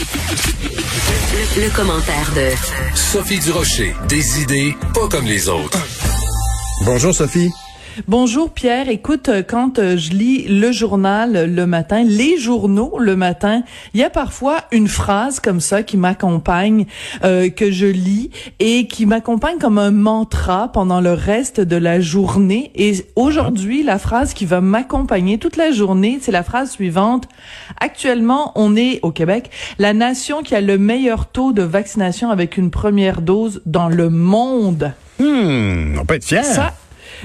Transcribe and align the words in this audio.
Le, 0.00 1.62
le 1.62 1.70
commentaire 1.76 2.32
de 2.34 2.96
Sophie 2.96 3.38
Durocher, 3.38 3.94
des 4.08 4.40
idées 4.40 4.74
pas 4.94 5.08
comme 5.08 5.26
les 5.26 5.48
autres. 5.50 5.78
Bonjour 6.86 7.14
Sophie. 7.14 7.50
Bonjour 8.08 8.50
Pierre, 8.50 8.88
écoute, 8.88 9.28
euh, 9.28 9.42
quand 9.46 9.78
euh, 9.78 9.96
je 9.96 10.10
lis 10.10 10.46
le 10.48 10.72
journal 10.72 11.52
le 11.52 11.66
matin, 11.66 12.02
les 12.02 12.38
journaux 12.38 12.98
le 12.98 13.16
matin, 13.16 13.62
il 13.94 14.00
y 14.00 14.04
a 14.04 14.10
parfois 14.10 14.58
une 14.72 14.88
phrase 14.88 15.40
comme 15.40 15.60
ça 15.60 15.82
qui 15.82 15.96
m'accompagne, 15.96 16.86
euh, 17.24 17.50
que 17.50 17.70
je 17.70 17.86
lis 17.86 18.30
et 18.58 18.86
qui 18.86 19.06
m'accompagne 19.06 19.58
comme 19.58 19.78
un 19.78 19.90
mantra 19.90 20.70
pendant 20.72 21.00
le 21.00 21.12
reste 21.12 21.60
de 21.60 21.76
la 21.76 22.00
journée. 22.00 22.70
Et 22.74 23.04
aujourd'hui, 23.16 23.82
la 23.82 23.98
phrase 23.98 24.34
qui 24.34 24.46
va 24.46 24.60
m'accompagner 24.60 25.38
toute 25.38 25.56
la 25.56 25.70
journée, 25.72 26.18
c'est 26.20 26.32
la 26.32 26.42
phrase 26.42 26.70
suivante. 26.70 27.28
Actuellement, 27.80 28.52
on 28.54 28.76
est 28.76 29.00
au 29.02 29.10
Québec 29.10 29.50
la 29.78 29.92
nation 29.92 30.42
qui 30.42 30.54
a 30.54 30.60
le 30.60 30.78
meilleur 30.78 31.26
taux 31.26 31.52
de 31.52 31.62
vaccination 31.62 32.30
avec 32.30 32.56
une 32.56 32.70
première 32.70 33.20
dose 33.20 33.62
dans 33.66 33.88
le 33.88 34.10
monde. 34.10 34.92
Hmm, 35.18 35.98
on 36.00 36.06
peut 36.06 36.14
être 36.14 36.24
fier. 36.24 36.44
Ça, 36.44 36.72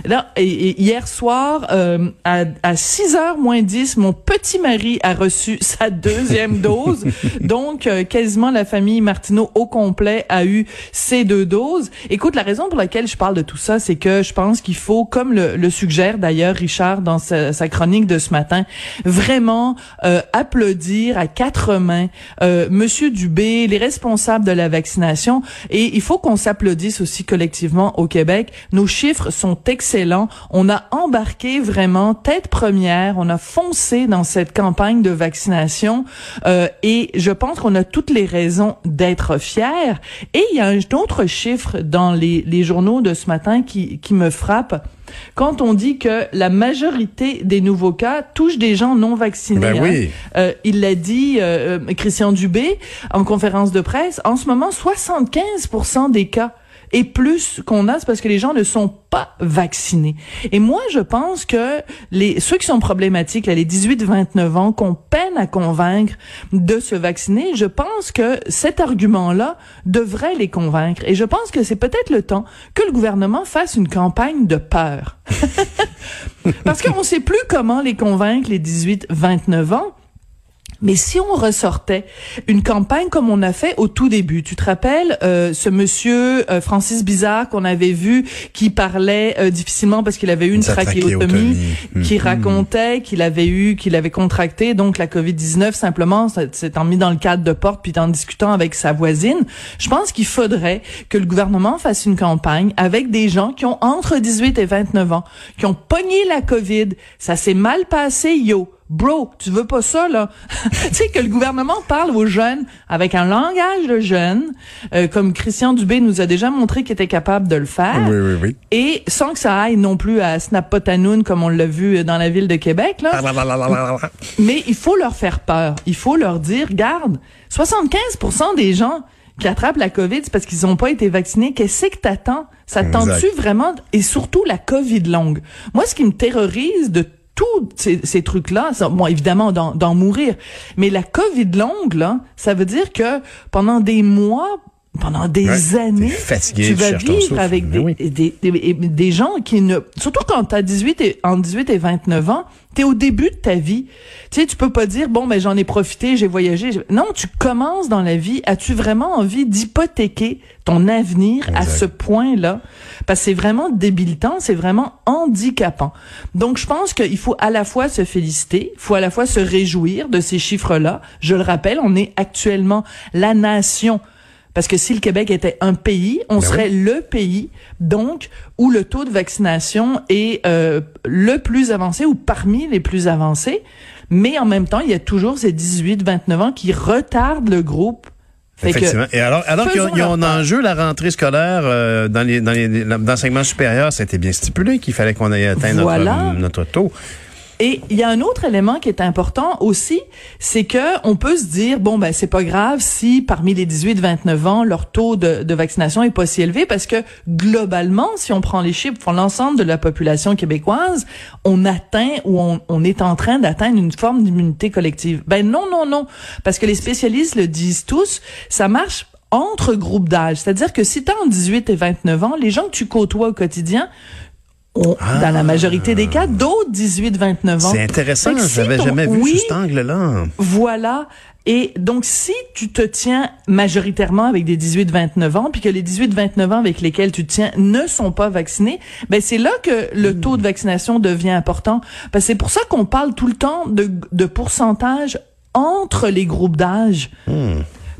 Là, 0.03 0.31
et, 0.35 0.69
et 0.69 0.81
hier 0.81 1.07
soir, 1.07 1.67
euh, 1.71 2.09
à, 2.23 2.43
à 2.63 2.73
6h 2.73 3.37
moins 3.39 3.61
10, 3.61 3.97
mon 3.97 4.13
petit 4.13 4.59
mari 4.59 4.99
a 5.03 5.13
reçu 5.13 5.57
sa 5.61 5.89
deuxième 5.89 6.59
dose. 6.59 7.05
Donc, 7.41 7.87
euh, 7.87 8.03
quasiment 8.03 8.51
la 8.51 8.65
famille 8.65 9.01
Martineau 9.01 9.51
au 9.55 9.65
complet 9.65 10.25
a 10.29 10.45
eu 10.45 10.65
ses 10.91 11.23
deux 11.23 11.45
doses. 11.45 11.91
Écoute, 12.09 12.35
la 12.35 12.43
raison 12.43 12.67
pour 12.69 12.77
laquelle 12.77 13.07
je 13.07 13.17
parle 13.17 13.35
de 13.35 13.41
tout 13.41 13.57
ça, 13.57 13.79
c'est 13.79 13.95
que 13.95 14.23
je 14.23 14.33
pense 14.33 14.61
qu'il 14.61 14.75
faut, 14.75 15.05
comme 15.05 15.33
le, 15.33 15.55
le 15.55 15.69
suggère 15.69 16.17
d'ailleurs 16.17 16.55
Richard 16.55 17.01
dans 17.01 17.19
sa, 17.19 17.53
chronique 17.69 18.07
de 18.07 18.19
ce 18.19 18.31
matin, 18.31 18.65
vraiment 19.03 19.75
euh, 20.03 20.21
applaudir 20.33 21.17
à 21.17 21.27
quatre 21.27 21.77
mains 21.77 22.07
euh, 22.41 22.67
Monsieur 22.69 23.09
Dubé, 23.11 23.67
les 23.67 23.77
responsables 23.77 24.45
de 24.45 24.51
la 24.51 24.69
vaccination. 24.69 25.41
Et 25.69 25.95
il 25.95 26.01
faut 26.01 26.17
qu'on 26.17 26.35
s'applaudisse 26.35 27.01
aussi 27.01 27.23
collectivement 27.23 27.99
au 27.99 28.07
Québec. 28.07 28.51
Nos 28.71 28.87
chiffres 28.87 29.29
sont 29.29 29.55
excellent. 29.85 30.29
On 30.49 30.67
a 30.67 30.85
embarqué 30.89 31.59
vraiment 31.59 32.15
tête 32.15 32.47
première. 32.47 33.19
On 33.19 33.29
a 33.29 33.37
foncé 33.37 34.07
dans 34.07 34.23
cette 34.23 34.51
campagne 34.51 35.03
de 35.03 35.11
vaccination 35.11 36.05
euh, 36.47 36.67
et 36.81 37.11
je 37.13 37.29
pense 37.29 37.59
qu'on 37.59 37.75
a 37.75 37.83
toutes 37.83 38.09
les 38.09 38.25
raisons 38.25 38.77
d'être 38.83 39.37
fiers. 39.37 39.93
Et 40.33 40.43
il 40.51 40.57
y 40.57 40.59
a 40.59 40.65
un 40.65 40.79
autre 40.97 41.27
chiffre 41.27 41.81
dans 41.81 42.13
les, 42.13 42.43
les 42.47 42.63
journaux 42.63 43.01
de 43.01 43.13
ce 43.13 43.27
matin 43.27 43.61
qui, 43.61 43.99
qui 43.99 44.15
me 44.15 44.31
frappe 44.31 44.87
quand 45.35 45.61
on 45.61 45.75
dit 45.75 45.99
que 45.99 46.23
la 46.33 46.49
majorité 46.49 47.41
des 47.43 47.61
nouveaux 47.61 47.93
cas 47.93 48.23
touchent 48.23 48.57
des 48.57 48.75
gens 48.75 48.95
non 48.95 49.13
vaccinés. 49.13 49.59
Ben 49.59 49.79
oui. 49.79 50.09
hein. 50.09 50.39
euh, 50.39 50.53
il 50.63 50.81
l'a 50.81 50.95
dit 50.95 51.37
euh, 51.39 51.77
Christian 51.95 52.31
Dubé 52.31 52.79
en 53.13 53.23
conférence 53.23 53.71
de 53.71 53.81
presse. 53.81 54.19
En 54.25 54.35
ce 54.35 54.47
moment, 54.47 54.69
75% 54.71 56.09
des 56.09 56.27
cas 56.27 56.55
et 56.95 57.03
plus 57.03 57.61
qu'on 57.65 57.89
a, 57.89 57.99
c'est 57.99 58.05
parce 58.05 58.21
que 58.21 58.29
les 58.29 58.39
gens 58.39 58.53
ne 58.53 58.63
sont 58.63 58.87
pas 58.87 59.35
vaccinés. 59.41 60.15
Et 60.53 60.59
moi, 60.59 60.79
je 60.93 61.01
pense 61.01 61.43
que 61.43 61.81
les 62.11 62.39
ceux 62.39 62.57
qui 62.57 62.65
sont 62.65 62.79
problématiques, 62.79 63.47
là, 63.47 63.53
les 63.53 63.65
18-29 63.65 64.55
ans, 64.55 64.71
qu'on 64.71 64.95
peine 64.95 65.35
à 65.35 65.45
convaincre 65.45 66.13
de 66.53 66.79
se 66.79 66.95
vacciner, 66.95 67.53
je 67.53 67.65
pense 67.65 68.13
que 68.13 68.39
cet 68.47 68.79
argument-là 68.79 69.57
devrait 69.85 70.35
les 70.35 70.47
convaincre. 70.47 71.01
Et 71.05 71.15
je 71.15 71.25
pense 71.25 71.51
que 71.51 71.63
c'est 71.63 71.75
peut-être 71.75 72.11
le 72.11 72.21
temps 72.21 72.45
que 72.75 72.83
le 72.85 72.93
gouvernement 72.93 73.43
fasse 73.43 73.75
une 73.75 73.89
campagne 73.89 74.47
de 74.47 74.55
peur. 74.55 75.17
parce 76.63 76.81
qu'on 76.81 76.99
ne 76.99 77.03
sait 77.03 77.19
plus 77.19 77.35
comment 77.49 77.81
les 77.81 77.97
convaincre, 77.97 78.49
les 78.49 78.59
18-29 78.59 79.73
ans. 79.73 79.91
Mais 80.81 80.95
si 80.95 81.19
on 81.19 81.33
ressortait 81.35 82.05
une 82.47 82.63
campagne 82.63 83.07
comme 83.09 83.29
on 83.29 83.41
a 83.41 83.53
fait 83.53 83.73
au 83.77 83.87
tout 83.87 84.09
début, 84.09 84.43
tu 84.43 84.55
te 84.55 84.63
rappelles 84.63 85.17
euh, 85.23 85.53
ce 85.53 85.69
monsieur 85.69 86.49
euh, 86.51 86.61
Francis 86.61 87.03
Bizarre 87.03 87.49
qu'on 87.49 87.63
avait 87.65 87.91
vu 87.93 88.25
qui 88.53 88.69
parlait 88.69 89.35
euh, 89.39 89.49
difficilement 89.49 90.03
parce 90.03 90.17
qu'il 90.17 90.29
avait 90.29 90.47
eu 90.47 90.53
une 90.53 90.63
trachéotomie, 90.63 91.57
qui 92.03 92.15
Mhm. 92.15 92.21
racontait 92.21 93.01
qu'il 93.01 93.21
avait 93.21 93.47
eu, 93.47 93.75
qu'il 93.75 93.95
avait 93.95 94.09
contracté 94.11 94.73
donc 94.73 94.97
la 94.97 95.07
Covid-19 95.07 95.73
simplement 95.73 96.27
s'étant 96.51 96.83
mis 96.83 96.97
dans 96.97 97.09
le 97.09 97.15
cadre 97.17 97.43
de 97.43 97.53
porte 97.53 97.81
puis 97.81 97.93
en 97.97 98.07
discutant 98.07 98.51
avec 98.51 98.75
sa 98.75 98.91
voisine. 98.93 99.45
Je 99.79 99.89
pense 99.89 100.11
qu'il 100.11 100.25
faudrait 100.25 100.81
que 101.09 101.17
le 101.17 101.25
gouvernement 101.25 101.77
fasse 101.77 102.05
une 102.05 102.15
campagne 102.17 102.73
avec 102.77 103.11
des 103.11 103.29
gens 103.29 103.53
qui 103.53 103.65
ont 103.65 103.77
entre 103.83 104.19
18 104.19 104.57
et 104.59 104.65
29 104.65 105.11
ans, 105.13 105.23
qui 105.57 105.65
ont 105.65 105.73
pogné 105.75 106.25
la 106.27 106.41
Covid, 106.41 106.89
ça 107.19 107.35
s'est 107.35 107.53
mal 107.53 107.85
passé, 107.89 108.35
yo. 108.35 108.69
Bro, 108.89 109.31
tu 109.39 109.49
veux 109.49 109.65
pas 109.65 109.81
ça, 109.81 110.07
là? 110.07 110.29
tu 110.71 110.93
sais, 110.93 111.09
que 111.09 111.17
le 111.17 111.27
gouvernement 111.27 111.81
parle 111.87 112.11
aux 112.11 112.27
jeunes 112.27 112.65
avec 112.87 113.15
un 113.15 113.25
langage 113.25 113.87
de 113.89 113.99
jeunes, 113.99 114.53
euh, 114.93 115.07
comme 115.07 115.33
Christian 115.33 115.73
Dubé 115.73 115.99
nous 115.99 116.21
a 116.21 116.27
déjà 116.27 116.51
montré 116.51 116.83
qu'il 116.83 116.93
était 116.93 117.07
capable 117.07 117.47
de 117.47 117.55
le 117.55 117.65
faire. 117.65 118.05
Oui, 118.07 118.17
oui, 118.17 118.35
oui. 118.39 118.55
Et 118.69 119.03
sans 119.07 119.33
que 119.33 119.39
ça 119.39 119.59
aille 119.59 119.77
non 119.77 119.97
plus 119.97 120.21
à 120.21 120.39
Snapotanoun, 120.39 121.23
comme 121.23 121.41
on 121.41 121.49
l'a 121.49 121.65
vu 121.65 122.03
dans 122.03 122.19
la 122.19 122.29
ville 122.29 122.47
de 122.47 122.57
Québec, 122.57 123.01
là. 123.01 123.09
Mais 124.37 124.63
il 124.67 124.75
faut 124.75 124.95
leur 124.95 125.15
faire 125.15 125.39
peur. 125.39 125.75
Il 125.87 125.95
faut 125.95 126.15
leur 126.15 126.39
dire, 126.39 126.67
garde, 126.71 127.17
75% 127.51 128.55
des 128.55 128.75
gens 128.75 129.01
qui 129.39 129.47
attrapent 129.47 129.77
la 129.77 129.89
COVID, 129.89 130.21
c'est 130.23 130.31
parce 130.31 130.45
qu'ils 130.45 130.61
n'ont 130.61 130.75
pas 130.75 130.91
été 130.91 131.09
vaccinés. 131.09 131.53
Qu'est-ce 131.53 131.87
que 131.87 131.97
t'attends? 131.97 132.45
Ça 132.67 132.83
tente-tu 132.83 133.27
vraiment? 133.35 133.75
Et 133.93 134.01
surtout 134.01 134.43
la 134.45 134.57
COVID 134.57 135.01
longue. 135.01 135.41
Moi, 135.73 135.85
ce 135.85 135.93
qui 135.93 136.03
me 136.03 136.11
terrorise 136.11 136.91
de 136.91 137.05
tous 137.35 137.69
ces, 137.75 137.99
ces 138.05 138.23
trucs-là, 138.23 138.71
bon, 138.89 139.07
évidemment, 139.07 139.51
d'en 139.51 139.95
mourir, 139.95 140.35
mais 140.77 140.89
la 140.89 141.03
COVID 141.03 141.51
longue, 141.51 141.93
là, 141.93 142.21
ça 142.35 142.53
veut 142.53 142.65
dire 142.65 142.93
que 142.93 143.21
pendant 143.51 143.81
des 143.81 144.03
mois, 144.03 144.61
pendant 144.99 145.27
des 145.27 145.45
Ouais, 145.47 145.79
années, 145.79 146.09
fatigué, 146.09 146.63
tu 146.63 146.67
tu 146.69 146.73
vas 146.75 146.91
vivre 146.93 147.21
souffle. 147.21 147.39
avec 147.39 147.63
Mais 147.65 147.71
des, 147.71 147.79
oui. 147.79 147.95
des, 147.95 148.35
des, 148.41 148.73
des 148.73 149.11
gens 149.11 149.35
qui 149.43 149.61
ne... 149.61 149.79
Surtout 149.97 150.23
quand 150.27 150.43
t'as 150.45 150.61
18 150.61 151.01
et, 151.01 151.19
entre 151.23 151.41
18 151.43 151.69
et 151.69 151.77
29 151.77 152.29
ans, 152.29 152.45
t'es 152.73 152.83
au 152.83 152.93
début 152.93 153.29
de 153.29 153.35
ta 153.35 153.55
vie. 153.55 153.85
Tu 154.31 154.41
sais, 154.41 154.47
tu 154.47 154.55
peux 154.57 154.69
pas 154.71 154.85
dire, 154.85 155.07
bon, 155.07 155.27
ben 155.27 155.39
j'en 155.39 155.55
ai 155.55 155.63
profité, 155.63 156.17
j'ai 156.17 156.27
voyagé. 156.27 156.71
Non, 156.89 157.05
tu 157.13 157.27
commences 157.39 157.87
dans 157.87 158.01
la 158.01 158.17
vie. 158.17 158.41
As-tu 158.45 158.73
vraiment 158.73 159.13
envie 159.17 159.45
d'hypothéquer 159.45 160.41
ton 160.65 160.87
avenir 160.89 161.49
à 161.55 161.65
ce 161.65 161.85
point-là? 161.85 162.59
Parce 163.05 163.19
que 163.19 163.25
c'est 163.25 163.33
vraiment 163.33 163.69
débilitant, 163.69 164.35
c'est 164.39 164.55
vraiment 164.55 164.93
handicapant. 165.05 165.93
Donc, 166.33 166.57
je 166.57 166.65
pense 166.65 166.93
qu'il 166.93 167.17
faut 167.17 167.35
à 167.39 167.49
la 167.49 167.63
fois 167.63 167.87
se 167.87 168.03
féliciter, 168.03 168.71
il 168.75 168.79
faut 168.79 168.95
à 168.95 168.99
la 168.99 169.09
fois 169.09 169.25
se 169.25 169.39
réjouir 169.39 170.09
de 170.09 170.19
ces 170.19 170.39
chiffres-là. 170.39 171.01
Je 171.21 171.35
le 171.35 171.41
rappelle, 171.41 171.79
on 171.81 171.95
est 171.95 172.11
actuellement 172.17 172.83
la 173.13 173.33
nation 173.33 173.99
parce 174.55 174.67
que 174.67 174.77
si 174.77 174.93
le 174.93 175.01
Québec 175.01 175.29
était 175.29 175.57
un 175.59 175.73
pays, 175.73 176.21
on 176.29 176.39
Ben 176.39 176.41
serait 176.41 176.69
le 176.69 177.01
pays, 177.01 177.49
donc, 177.81 178.29
où 178.57 178.71
le 178.71 178.85
taux 178.85 179.03
de 179.03 179.09
vaccination 179.11 180.01
est 180.09 180.43
euh, 180.47 180.79
le 181.05 181.37
plus 181.37 181.71
avancé 181.71 182.05
ou 182.05 182.15
parmi 182.15 182.67
les 182.67 182.79
plus 182.79 183.09
avancés. 183.09 183.61
Mais 184.09 184.39
en 184.39 184.45
même 184.45 184.65
temps, 184.65 184.79
il 184.79 184.89
y 184.89 184.93
a 184.93 184.99
toujours 184.99 185.37
ces 185.37 185.51
18-29 185.51 186.37
ans 186.39 186.51
qui 186.53 186.71
retardent 186.71 187.49
le 187.49 187.61
groupe. 187.61 188.07
Fait 188.55 188.69
Effectivement. 188.69 189.07
Et 189.11 189.19
alors, 189.19 189.43
alors 189.47 189.67
ont 189.75 189.91
en 189.91 189.95
leur 189.95 190.17
part. 190.17 190.37
enjeu 190.37 190.61
la 190.61 190.73
rentrée 190.73 191.11
scolaire 191.11 191.63
euh, 191.65 192.07
dans 192.07 192.25
les 192.25 192.39
dans 192.39 192.53
les 192.53 192.85
l'enseignement 192.85 193.43
supérieur, 193.43 193.91
c'était 193.91 194.17
bien 194.17 194.31
stipulé 194.31 194.79
qu'il 194.79 194.93
fallait 194.93 195.13
qu'on 195.13 195.33
ait 195.33 195.47
atteint 195.47 195.73
Voilà. 195.73 196.31
notre, 196.33 196.39
notre 196.39 196.63
taux. 196.63 196.93
Et 197.59 197.81
il 197.89 197.95
y 197.95 198.03
a 198.03 198.09
un 198.09 198.19
autre 198.19 198.43
élément 198.43 198.79
qui 198.79 198.89
est 198.89 198.99
important 198.99 199.57
aussi, 199.61 200.01
c'est 200.39 200.65
que 200.65 200.99
on 201.05 201.15
peut 201.15 201.37
se 201.37 201.45
dire 201.45 201.79
bon 201.79 201.97
ben 201.97 202.11
c'est 202.11 202.27
pas 202.27 202.43
grave 202.43 202.79
si 202.81 203.21
parmi 203.21 203.53
les 203.53 203.65
18-29 203.65 204.45
ans 204.45 204.63
leur 204.65 204.91
taux 204.91 205.15
de, 205.15 205.53
vaccination 205.53 206.03
est 206.03 206.11
pas 206.11 206.25
si 206.25 206.41
élevé 206.41 206.65
parce 206.65 206.85
que 206.85 206.97
globalement 207.29 208.09
si 208.17 208.33
on 208.33 208.41
prend 208.41 208.59
les 208.59 208.73
chiffres 208.73 208.99
pour 208.99 209.13
l'ensemble 209.13 209.57
de 209.57 209.63
la 209.63 209.77
population 209.77 210.35
québécoise, 210.35 211.05
on 211.45 211.63
atteint 211.63 212.09
ou 212.25 212.41
on, 212.41 212.83
est 212.83 213.01
en 213.01 213.15
train 213.15 213.39
d'atteindre 213.39 213.77
une 213.77 213.93
forme 213.93 214.23
d'immunité 214.23 214.69
collective. 214.69 215.23
Ben 215.25 215.49
non 215.49 215.63
non 215.71 215.85
non 215.85 216.07
parce 216.43 216.59
que 216.59 216.65
les 216.65 216.75
spécialistes 216.75 217.35
le 217.35 217.47
disent 217.47 217.85
tous, 217.85 218.21
ça 218.49 218.67
marche 218.67 219.07
entre 219.31 219.75
groupes 219.75 220.09
d'âge, 220.09 220.37
c'est-à-dire 220.37 220.71
que 220.71 220.83
si 220.83 221.03
tu 221.03 221.11
as 221.11 221.15
entre 221.15 221.29
18 221.29 221.69
et 221.69 221.75
29 221.75 222.23
ans, 222.23 222.35
les 222.39 222.51
gens 222.51 222.65
que 222.65 222.69
tu 222.71 222.85
côtoies 222.85 223.29
au 223.29 223.33
quotidien 223.33 223.89
ont, 224.75 224.95
dans 225.21 225.33
la 225.33 225.43
majorité 225.43 225.95
des 225.95 226.07
cas, 226.07 226.27
d'autres 226.27 226.71
18-29 226.71 227.55
ans. 227.55 227.59
C'est 227.59 227.83
intéressant, 227.83 228.37
si 228.37 228.55
j'avais 228.55 228.77
jamais 228.77 229.07
vu 229.07 229.19
oui, 229.21 229.39
cet 229.39 229.51
angle-là. 229.51 230.25
Voilà. 230.37 231.07
Et 231.47 231.73
donc, 231.77 232.05
si 232.05 232.33
tu 232.55 232.69
te 232.69 232.81
tiens 232.81 233.29
majoritairement 233.47 234.25
avec 234.25 234.45
des 234.45 234.57
18-29 234.57 235.37
ans, 235.37 235.49
puis 235.51 235.61
que 235.61 235.69
les 235.69 235.83
18-29 235.83 236.51
ans 236.51 236.59
avec 236.59 236.81
lesquels 236.81 237.11
tu 237.11 237.25
te 237.25 237.31
tiens 237.31 237.51
ne 237.57 237.85
sont 237.87 238.11
pas 238.11 238.29
vaccinés, 238.29 238.79
ben 239.09 239.21
c'est 239.21 239.37
là 239.37 239.51
que 239.61 239.93
le 239.93 240.19
taux 240.19 240.37
de 240.37 240.41
vaccination 240.41 240.99
devient 240.99 241.29
important. 241.29 241.81
Parce 242.11 242.23
que 242.23 242.27
c'est 242.27 242.35
pour 242.35 242.49
ça 242.49 242.61
qu'on 242.69 242.85
parle 242.85 243.13
tout 243.13 243.27
le 243.27 243.35
temps 243.35 243.67
de, 243.67 243.91
de 244.11 244.25
pourcentage 244.25 245.19
entre 245.53 246.09
les 246.09 246.25
groupes 246.25 246.57
d'âge. 246.57 247.11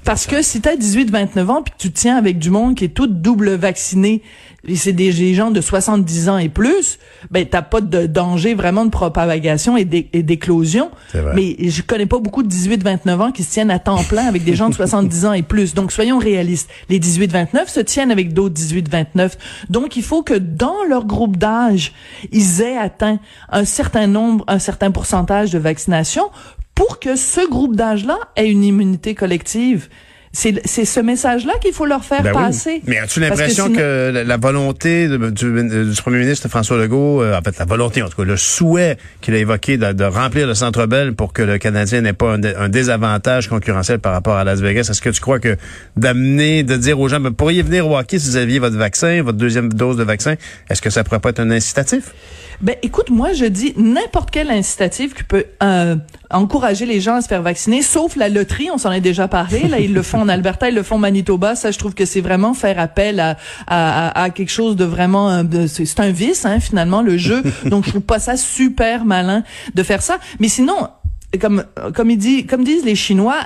Parce 0.05 0.27
que 0.27 0.41
si 0.43 0.61
tu 0.61 0.69
as 0.69 0.75
18-29 0.75 1.47
ans 1.49 1.61
puis 1.63 1.73
que 1.73 1.81
tu 1.81 1.91
te 1.91 1.99
tiens 1.99 2.15
avec 2.17 2.37
du 2.37 2.51
monde 2.51 2.75
qui 2.75 2.85
est 2.85 2.89
tout 2.89 3.07
double 3.07 3.55
vacciné, 3.55 4.21
et 4.67 4.75
c'est 4.75 4.93
des, 4.93 5.11
des 5.13 5.33
gens 5.35 5.51
de 5.51 5.61
70 5.61 6.29
ans 6.29 6.37
et 6.39 6.49
plus, 6.49 6.97
ben 7.29 7.45
t'as 7.47 7.61
pas 7.61 7.81
de 7.81 8.07
danger 8.07 8.55
vraiment 8.55 8.83
de 8.85 8.89
propagation 8.89 9.77
et 9.77 9.85
d'é- 9.85 10.09
et 10.13 10.23
d'éclosion. 10.23 10.89
Mais 11.35 11.55
je 11.69 11.81
connais 11.83 12.07
pas 12.07 12.17
beaucoup 12.19 12.41
de 12.41 12.49
18-29 12.49 13.19
ans 13.21 13.31
qui 13.31 13.43
se 13.43 13.51
tiennent 13.51 13.69
à 13.69 13.77
temps 13.77 14.03
plein 14.03 14.25
avec 14.25 14.43
des 14.43 14.55
gens 14.55 14.69
de 14.69 14.73
70 14.75 15.25
ans 15.27 15.33
et 15.33 15.43
plus. 15.43 15.75
Donc 15.75 15.91
soyons 15.91 16.17
réalistes. 16.17 16.69
Les 16.89 16.99
18-29 16.99 17.67
se 17.67 17.79
tiennent 17.79 18.11
avec 18.11 18.33
d'autres 18.33 18.55
18-29. 18.59 19.33
Donc 19.69 19.97
il 19.97 20.03
faut 20.03 20.23
que 20.23 20.33
dans 20.33 20.83
leur 20.89 21.05
groupe 21.05 21.37
d'âge, 21.37 21.93
ils 22.31 22.61
aient 22.61 22.77
atteint 22.77 23.19
un 23.51 23.65
certain 23.65 24.07
nombre, 24.07 24.45
un 24.47 24.59
certain 24.59 24.89
pourcentage 24.89 25.51
de 25.51 25.59
vaccination 25.59 26.23
pour 26.75 26.99
que 26.99 27.15
ce 27.15 27.49
groupe 27.49 27.75
d'âge-là 27.75 28.17
ait 28.35 28.49
une 28.49 28.63
immunité 28.63 29.15
collective. 29.15 29.87
C'est 30.37 30.59
c'est 30.67 30.83
ce 30.83 30.99
message-là 30.99 31.53
qu'il 31.61 31.71
faut 31.71 31.85
leur 31.85 32.03
faire 32.03 32.21
Ben 32.21 32.33
oui. 32.35 32.43
passer. 32.43 32.81
Mais 32.85 32.97
as-tu 32.99 33.21
que 33.21 33.25
l'impression 33.25 33.71
que, 33.71 34.11
la, 34.13 34.25
la 34.25 34.35
volonté 34.35 35.07
de- 35.07 35.29
du, 35.29 35.85
du 35.93 36.01
premier 36.01 36.17
ministre 36.17 36.49
François 36.49 36.77
Legault, 36.77 37.21
euh, 37.23 37.37
en 37.37 37.41
fait 37.41 37.57
la 37.57 37.63
volonté, 37.63 38.01
en 38.01 38.09
tout 38.09 38.17
cas 38.17 38.25
le 38.25 38.35
souhait 38.35 38.97
qu'il 39.21 39.33
a 39.33 39.37
évoqué 39.37 39.77
de, 39.77 39.93
de 39.93 40.03
remplir 40.03 40.45
le 40.45 40.53
Centre 40.53 40.87
Bell 40.87 41.13
pour 41.13 41.31
que 41.31 41.41
le 41.41 41.57
Canadien 41.57 42.01
n'ait 42.01 42.11
pas 42.11 42.33
un 42.33 42.67
désavantage 42.67 43.47
concurrentiel 43.47 43.99
par 43.99 44.11
rapport 44.11 44.35
à 44.35 44.43
Las 44.43 44.59
Vegas, 44.59 44.89
est-ce 44.91 45.01
que 45.01 45.09
tu 45.09 45.21
crois 45.21 45.39
que 45.39 45.55
d'amener, 45.95 46.63
de 46.63 46.75
dire 46.75 46.99
aux 46.99 47.07
gens, 47.07 47.21
ben, 47.21 47.31
pourriez 47.31 47.61
venir 47.61 47.87
au 47.89 47.97
hockey 47.97 48.19
si 48.19 48.27
vous 48.31 48.35
aviez 48.35 48.59
votre 48.59 48.75
vaccin, 48.75 49.23
votre 49.23 49.37
deuxième 49.37 49.71
dose 49.71 49.95
de 49.95 50.03
vaccin, 50.03 50.35
est-ce 50.69 50.81
que 50.81 50.89
ça 50.89 51.05
pourrait 51.05 51.21
pas 51.21 51.29
être 51.29 51.39
un 51.39 51.49
incitatif? 51.51 52.13
Ben, 52.61 52.75
écoute, 52.83 53.09
moi, 53.09 53.31
je 53.31 53.45
dis 53.45 53.73
n'importe 53.77 54.31
quel 54.31 54.49
incitatif 54.49 55.13
qui 55.13 55.23
peut 55.23 55.45
euh, 55.63 55.95
encourager 56.37 56.85
les 56.85 57.01
gens 57.01 57.15
à 57.15 57.21
se 57.21 57.27
faire 57.27 57.41
vacciner, 57.41 57.81
sauf 57.81 58.15
la 58.15 58.29
loterie, 58.29 58.69
on 58.71 58.77
s'en 58.77 58.89
a 58.89 58.99
déjà 58.99 59.27
parlé. 59.27 59.67
Là, 59.67 59.79
ils 59.79 59.93
le 59.93 60.01
font 60.01 60.19
en 60.21 60.29
Alberta, 60.29 60.69
ils 60.69 60.75
le 60.75 60.83
font 60.83 60.95
en 60.95 60.99
Manitoba. 60.99 61.55
Ça, 61.55 61.71
je 61.71 61.77
trouve 61.77 61.93
que 61.93 62.05
c'est 62.05 62.21
vraiment 62.21 62.53
faire 62.53 62.79
appel 62.79 63.19
à, 63.19 63.37
à, 63.67 64.23
à- 64.23 64.29
quelque 64.29 64.51
chose 64.51 64.75
de 64.75 64.85
vraiment... 64.85 65.29
euh, 65.29 65.67
c'est 65.67 65.99
un 65.99 66.11
vice, 66.11 66.45
hein, 66.45 66.59
finalement, 66.59 67.01
le 67.01 67.17
jeu. 67.17 67.43
Donc, 67.65 67.85
je 67.85 67.91
trouve 67.91 68.01
pas 68.01 68.19
ça 68.19 68.37
super 68.37 69.05
malin 69.05 69.43
de 69.73 69.83
faire 69.83 70.01
ça. 70.01 70.19
Mais 70.39 70.47
sinon, 70.47 70.89
comme, 71.39 71.65
comme, 71.93 72.09
il 72.11 72.17
dit, 72.17 72.45
comme 72.45 72.63
disent 72.63 72.85
les 72.85 72.95
Chinois, 72.95 73.37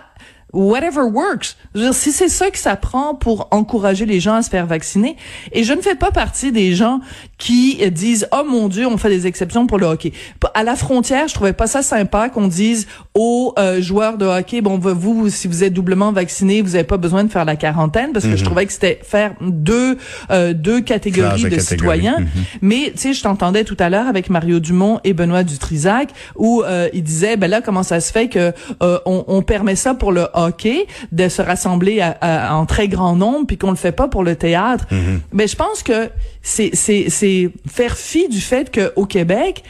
whatever 0.52 1.02
works. 1.02 1.56
Je 1.76 1.80
veux 1.80 1.86
dire, 1.86 1.94
si 1.94 2.12
c'est 2.12 2.28
ça 2.28 2.50
que 2.50 2.58
ça 2.58 2.76
prend 2.76 3.14
pour 3.14 3.48
encourager 3.52 4.08
les 4.08 4.20
gens 4.20 4.34
à 4.34 4.42
se 4.42 4.50
faire 4.50 4.66
vacciner, 4.66 5.16
et 5.52 5.64
je 5.64 5.74
ne 5.74 5.82
fais 5.82 5.94
pas 5.96 6.12
partie 6.12 6.52
des 6.52 6.74
gens 6.74 7.02
qui 7.40 7.80
disent 7.90 8.28
oh 8.32 8.44
mon 8.48 8.68
Dieu, 8.68 8.86
on 8.86 8.98
fait 8.98 9.10
des 9.10 9.26
exceptions 9.26 9.66
pour 9.66 9.80
le 9.80 9.88
hockey. 9.88 10.12
À 10.54 10.64
la 10.64 10.76
frontière, 10.76 11.28
je 11.28 11.34
trouvais 11.34 11.54
pas 11.54 11.66
ça 11.68 11.82
sympa 11.82 12.30
qu'on 12.30 12.48
dise 12.48 12.86
aux 13.16 13.54
euh, 13.58 13.82
joueurs 13.82 14.18
de 14.18 14.26
hockey 14.26 14.62
bon 14.62 14.78
vous 14.78 15.30
si 15.30 15.48
vous 15.48 15.64
êtes 15.64 15.74
doublement 15.74 16.12
vacciné, 16.12 16.62
vous 16.62 16.76
avez 16.76 16.84
pas 16.84 16.98
besoin 16.98 17.24
de 17.24 17.32
faire 17.32 17.46
la 17.46 17.56
quarantaine 17.56 18.12
parce 18.14 18.26
que 18.26 18.36
je 18.36 18.44
trouvais 18.44 18.66
que 18.66 18.74
c'était 18.74 19.00
faire 19.02 19.34
deux 19.42 19.98
euh, 20.32 20.54
deux 20.54 20.82
catégories 20.82 21.42
de 21.44 21.50
de, 21.50 21.56
catégories. 21.56 21.66
citoyens. 22.02 22.18
Mais 22.62 22.92
tu 22.94 22.98
sais, 23.00 23.14
je 23.14 23.24
t'entendais 23.24 23.64
tout 23.64 23.78
à 23.80 23.90
l'heure 23.90 24.08
avec 24.08 24.30
Mario 24.30 24.60
Dumont 24.60 25.00
et 25.06 25.14
Benoît 25.14 25.44
Dutrisac 25.44 26.10
où 26.36 26.62
euh, 26.64 26.90
ils 26.94 27.04
disaient 27.04 27.38
ben 27.38 27.50
là 27.50 27.62
comment 27.62 27.84
ça 27.84 28.02
se 28.02 28.12
fait 28.12 28.28
que 28.28 28.52
euh, 28.84 29.00
on, 29.06 29.24
on 29.28 29.42
permet 29.42 29.78
ça 29.78 29.94
pour 29.94 30.12
le 30.12 30.28
hockey 30.34 30.88
de 31.14 31.30
se 31.30 31.42
rassembler 31.42 32.02
à- 32.02 32.18
à- 32.20 32.54
en 32.56 32.66
très 32.66 32.90
grand 32.90 33.16
nombre 33.16 33.48
puis 33.48 33.58
qu'on 33.58 33.70
le 33.70 33.78
fait 33.78 33.94
pas 33.94 34.10
pour 34.10 34.24
le 34.26 34.36
théâtre. 34.36 34.86
Ben 35.32 35.48
je 35.48 35.56
pense 35.56 35.84
que 35.84 36.10
c'est 36.50 37.52
faire 37.68 37.98
fi 37.98 38.28
du 38.28 38.42
fait 38.42 38.72
que 38.72 38.92
au 38.96 39.06
Québec 39.06 39.64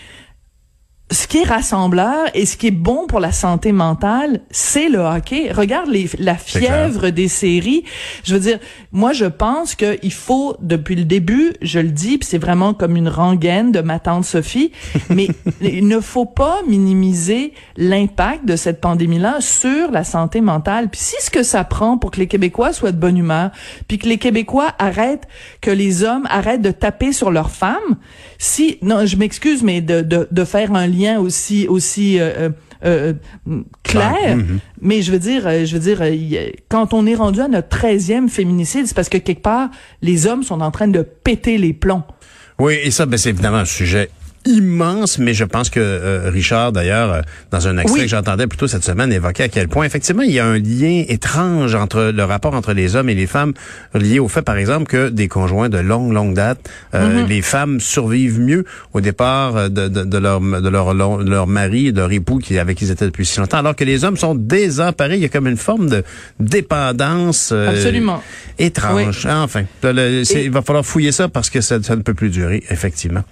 qui 1.29 1.37
est 1.37 1.43
rassembleur 1.43 2.25
et 2.33 2.47
ce 2.47 2.57
qui 2.57 2.67
est 2.67 2.71
bon 2.71 3.05
pour 3.07 3.19
la 3.19 3.31
santé 3.31 3.71
mentale, 3.71 4.41
c'est 4.49 4.89
le 4.89 4.97
hockey. 4.97 5.51
Regarde 5.51 5.87
les, 5.87 6.09
la 6.17 6.35
fièvre 6.35 7.09
des 7.09 7.27
séries. 7.27 7.83
Je 8.23 8.33
veux 8.33 8.39
dire, 8.39 8.59
moi, 8.91 9.13
je 9.13 9.25
pense 9.25 9.75
qu'il 9.75 10.11
faut, 10.11 10.57
depuis 10.59 10.95
le 10.95 11.05
début, 11.05 11.53
je 11.61 11.79
le 11.79 11.89
dis, 11.89 12.17
puis 12.17 12.27
c'est 12.27 12.39
vraiment 12.39 12.73
comme 12.73 12.97
une 12.97 13.07
rengaine 13.07 13.71
de 13.71 13.81
ma 13.81 13.99
tante 13.99 14.25
Sophie, 14.25 14.71
mais 15.09 15.27
il 15.61 15.87
ne 15.87 15.99
faut 15.99 16.25
pas 16.25 16.61
minimiser 16.67 17.53
l'impact 17.77 18.45
de 18.45 18.55
cette 18.55 18.81
pandémie-là 18.81 19.39
sur 19.39 19.91
la 19.91 20.03
santé 20.03 20.41
mentale. 20.41 20.89
Puis 20.89 20.99
si 20.99 21.15
ce 21.21 21.29
que 21.29 21.43
ça 21.43 21.63
prend 21.63 21.99
pour 21.99 22.09
que 22.09 22.19
les 22.19 22.27
Québécois 22.27 22.73
soient 22.73 22.91
de 22.91 22.97
bonne 22.97 23.17
humeur, 23.17 23.51
puis 23.87 23.99
que 23.99 24.07
les 24.07 24.17
Québécois 24.17 24.73
arrêtent, 24.79 25.27
que 25.61 25.69
les 25.69 26.03
hommes 26.03 26.27
arrêtent 26.31 26.63
de 26.63 26.71
taper 26.71 27.13
sur 27.13 27.29
leurs 27.29 27.51
femmes, 27.51 27.97
si, 28.39 28.79
non, 28.81 29.05
je 29.05 29.17
m'excuse, 29.17 29.61
mais 29.61 29.81
de, 29.81 30.01
de, 30.01 30.27
de 30.31 30.43
faire 30.43 30.73
un 30.73 30.87
lien 30.87 31.18
aussi, 31.19 31.67
aussi, 31.67 32.19
euh, 32.19 32.49
euh, 32.85 33.13
euh, 33.47 33.61
clair, 33.83 34.37
mais 34.81 35.01
je 35.01 35.11
veux 35.11 35.19
dire, 35.19 35.43
je 35.65 35.77
veux 35.77 35.79
dire, 35.79 36.01
quand 36.69 36.93
on 36.93 37.05
est 37.05 37.15
rendu 37.15 37.41
à 37.41 37.47
notre 37.47 37.69
13e 37.69 38.29
féminicide, 38.29 38.87
c'est 38.87 38.95
parce 38.95 39.09
que 39.09 39.17
quelque 39.17 39.41
part, 39.41 39.69
les 40.01 40.27
hommes 40.27 40.43
sont 40.43 40.61
en 40.61 40.71
train 40.71 40.87
de 40.87 41.01
péter 41.01 41.57
les 41.57 41.73
plombs. 41.73 42.03
Oui, 42.57 42.77
et 42.83 42.91
ça, 42.91 43.05
ben, 43.05 43.17
c'est 43.17 43.29
évidemment 43.29 43.57
un 43.57 43.65
sujet 43.65 44.09
immense, 44.45 45.17
mais 45.19 45.33
je 45.33 45.43
pense 45.43 45.69
que 45.69 45.79
euh, 45.79 46.29
Richard, 46.31 46.71
d'ailleurs, 46.71 47.11
euh, 47.13 47.21
dans 47.51 47.67
un 47.67 47.77
extrait 47.77 47.99
Oui. 47.99 48.05
que 48.05 48.09
j'entendais 48.09 48.47
plus 48.47 48.57
tôt 48.57 48.67
cette 48.67 48.83
semaine, 48.83 49.11
évoquait 49.11 49.43
à 49.43 49.47
quel 49.49 49.67
point, 49.67 49.85
effectivement, 49.85 50.21
il 50.23 50.31
y 50.31 50.39
a 50.39 50.45
un 50.45 50.57
lien 50.57 51.03
étrange 51.07 51.75
entre 51.75 52.11
le 52.13 52.23
rapport 52.23 52.53
entre 52.53 52.73
les 52.73 52.95
hommes 52.95 53.09
et 53.09 53.15
les 53.15 53.27
femmes, 53.27 53.53
lié 53.93 54.19
au 54.19 54.27
fait, 54.27 54.41
par 54.41 54.57
exemple, 54.57 54.85
que 54.87 55.09
des 55.09 55.27
conjoints 55.27 55.69
de 55.69 55.77
longue, 55.77 56.11
longue 56.13 56.33
date, 56.33 56.69
euh, 56.95 57.25
les 57.27 57.41
femmes 57.41 57.79
survivent 57.79 58.39
mieux 58.39 58.65
au 58.93 59.01
départ 59.01 59.69
de, 59.69 59.87
de, 59.87 60.03
de 60.03 60.17
leur 60.17 60.39
de 60.41 60.69
leur, 60.69 60.93
leur 60.93 61.47
mari, 61.47 61.91
de 61.91 61.99
leur 61.99 62.11
époux 62.11 62.37
qui 62.39 62.57
avec 62.57 62.77
qui 62.77 62.85
ils 62.85 62.91
étaient 62.91 63.05
depuis 63.05 63.25
si 63.25 63.39
longtemps, 63.39 63.57
alors 63.57 63.75
que 63.75 63.83
les 63.83 64.03
hommes 64.03 64.17
sont 64.17 64.35
désemparés. 64.35 65.15
Il 65.15 65.21
y 65.21 65.25
a 65.25 65.29
comme 65.29 65.47
une 65.47 65.57
forme 65.57 65.89
de 65.89 66.03
dépendance 66.39 67.49
euh, 67.51 67.69
Absolument. 67.69 68.21
étrange. 68.57 69.25
Enfin, 69.29 69.63
le- 69.83 70.21
Et- 70.21 70.45
il 70.45 70.51
va 70.51 70.61
falloir 70.61 70.85
fouiller 70.85 71.11
ça 71.11 71.27
parce 71.29 71.49
que 71.49 71.61
ça, 71.61 71.81
ça 71.81 71.95
ne 71.95 72.01
peut 72.01 72.13
plus 72.13 72.29
durer, 72.29 72.63
effectivement. 72.69 73.23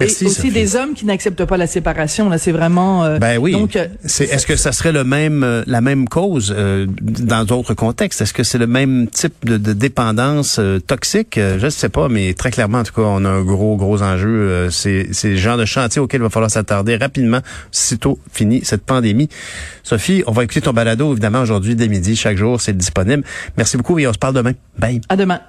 Merci. 0.00 0.28
Aussi 0.44 0.54
des 0.54 0.76
hommes 0.76 0.94
qui 0.94 1.06
n'acceptent 1.06 1.44
pas 1.44 1.56
la 1.56 1.66
séparation. 1.66 2.28
Là, 2.28 2.38
c'est 2.38 2.52
vraiment. 2.52 3.04
euh, 3.04 3.18
Ben 3.18 3.38
oui. 3.38 3.52
Donc, 3.52 3.76
euh, 3.76 3.86
c'est, 4.04 4.24
est-ce 4.24 4.46
que 4.46 4.56
ça 4.56 4.72
serait 4.72 4.92
le 4.92 5.04
même, 5.04 5.42
euh, 5.42 5.62
la 5.66 5.80
même 5.80 6.08
cause 6.08 6.54
euh, 6.56 6.86
dans 7.00 7.44
d'autres 7.44 7.74
contextes? 7.74 8.20
Est-ce 8.20 8.32
que 8.32 8.42
c'est 8.42 8.58
le 8.58 8.66
même 8.66 9.08
type 9.08 9.34
de, 9.44 9.56
de 9.56 9.72
dépendance 9.72 10.58
euh, 10.58 10.78
toxique? 10.80 11.34
Je 11.36 11.64
ne 11.64 11.70
sais 11.70 11.88
pas, 11.88 12.08
mais 12.08 12.34
très 12.34 12.50
clairement, 12.50 12.78
en 12.78 12.84
tout 12.84 12.92
cas, 12.94 13.02
on 13.02 13.24
a 13.24 13.28
un 13.28 13.42
gros, 13.42 13.76
gros 13.76 14.02
enjeu. 14.02 14.28
Euh, 14.28 14.70
c'est, 14.70 15.08
c'est 15.12 15.30
le 15.30 15.36
genre 15.36 15.56
de 15.56 15.64
chantier 15.64 16.00
auquel 16.00 16.20
il 16.20 16.24
va 16.24 16.30
falloir 16.30 16.50
s'attarder 16.50 16.96
rapidement, 16.96 17.40
sitôt 17.70 18.18
fini 18.32 18.60
cette 18.64 18.84
pandémie. 18.84 19.28
Sophie, 19.82 20.22
on 20.26 20.32
va 20.32 20.44
écouter 20.44 20.60
ton 20.60 20.72
balado 20.72 21.12
évidemment 21.12 21.40
aujourd'hui 21.42 21.74
dès 21.74 21.88
midi, 21.88 22.16
chaque 22.16 22.36
jour, 22.36 22.60
c'est 22.60 22.76
disponible. 22.76 23.22
Merci 23.56 23.76
beaucoup 23.76 23.98
et 23.98 24.06
on 24.06 24.12
se 24.12 24.18
parle 24.18 24.34
demain. 24.34 24.52
Bye. 24.78 25.00
à 25.08 25.16
demain. 25.16 25.40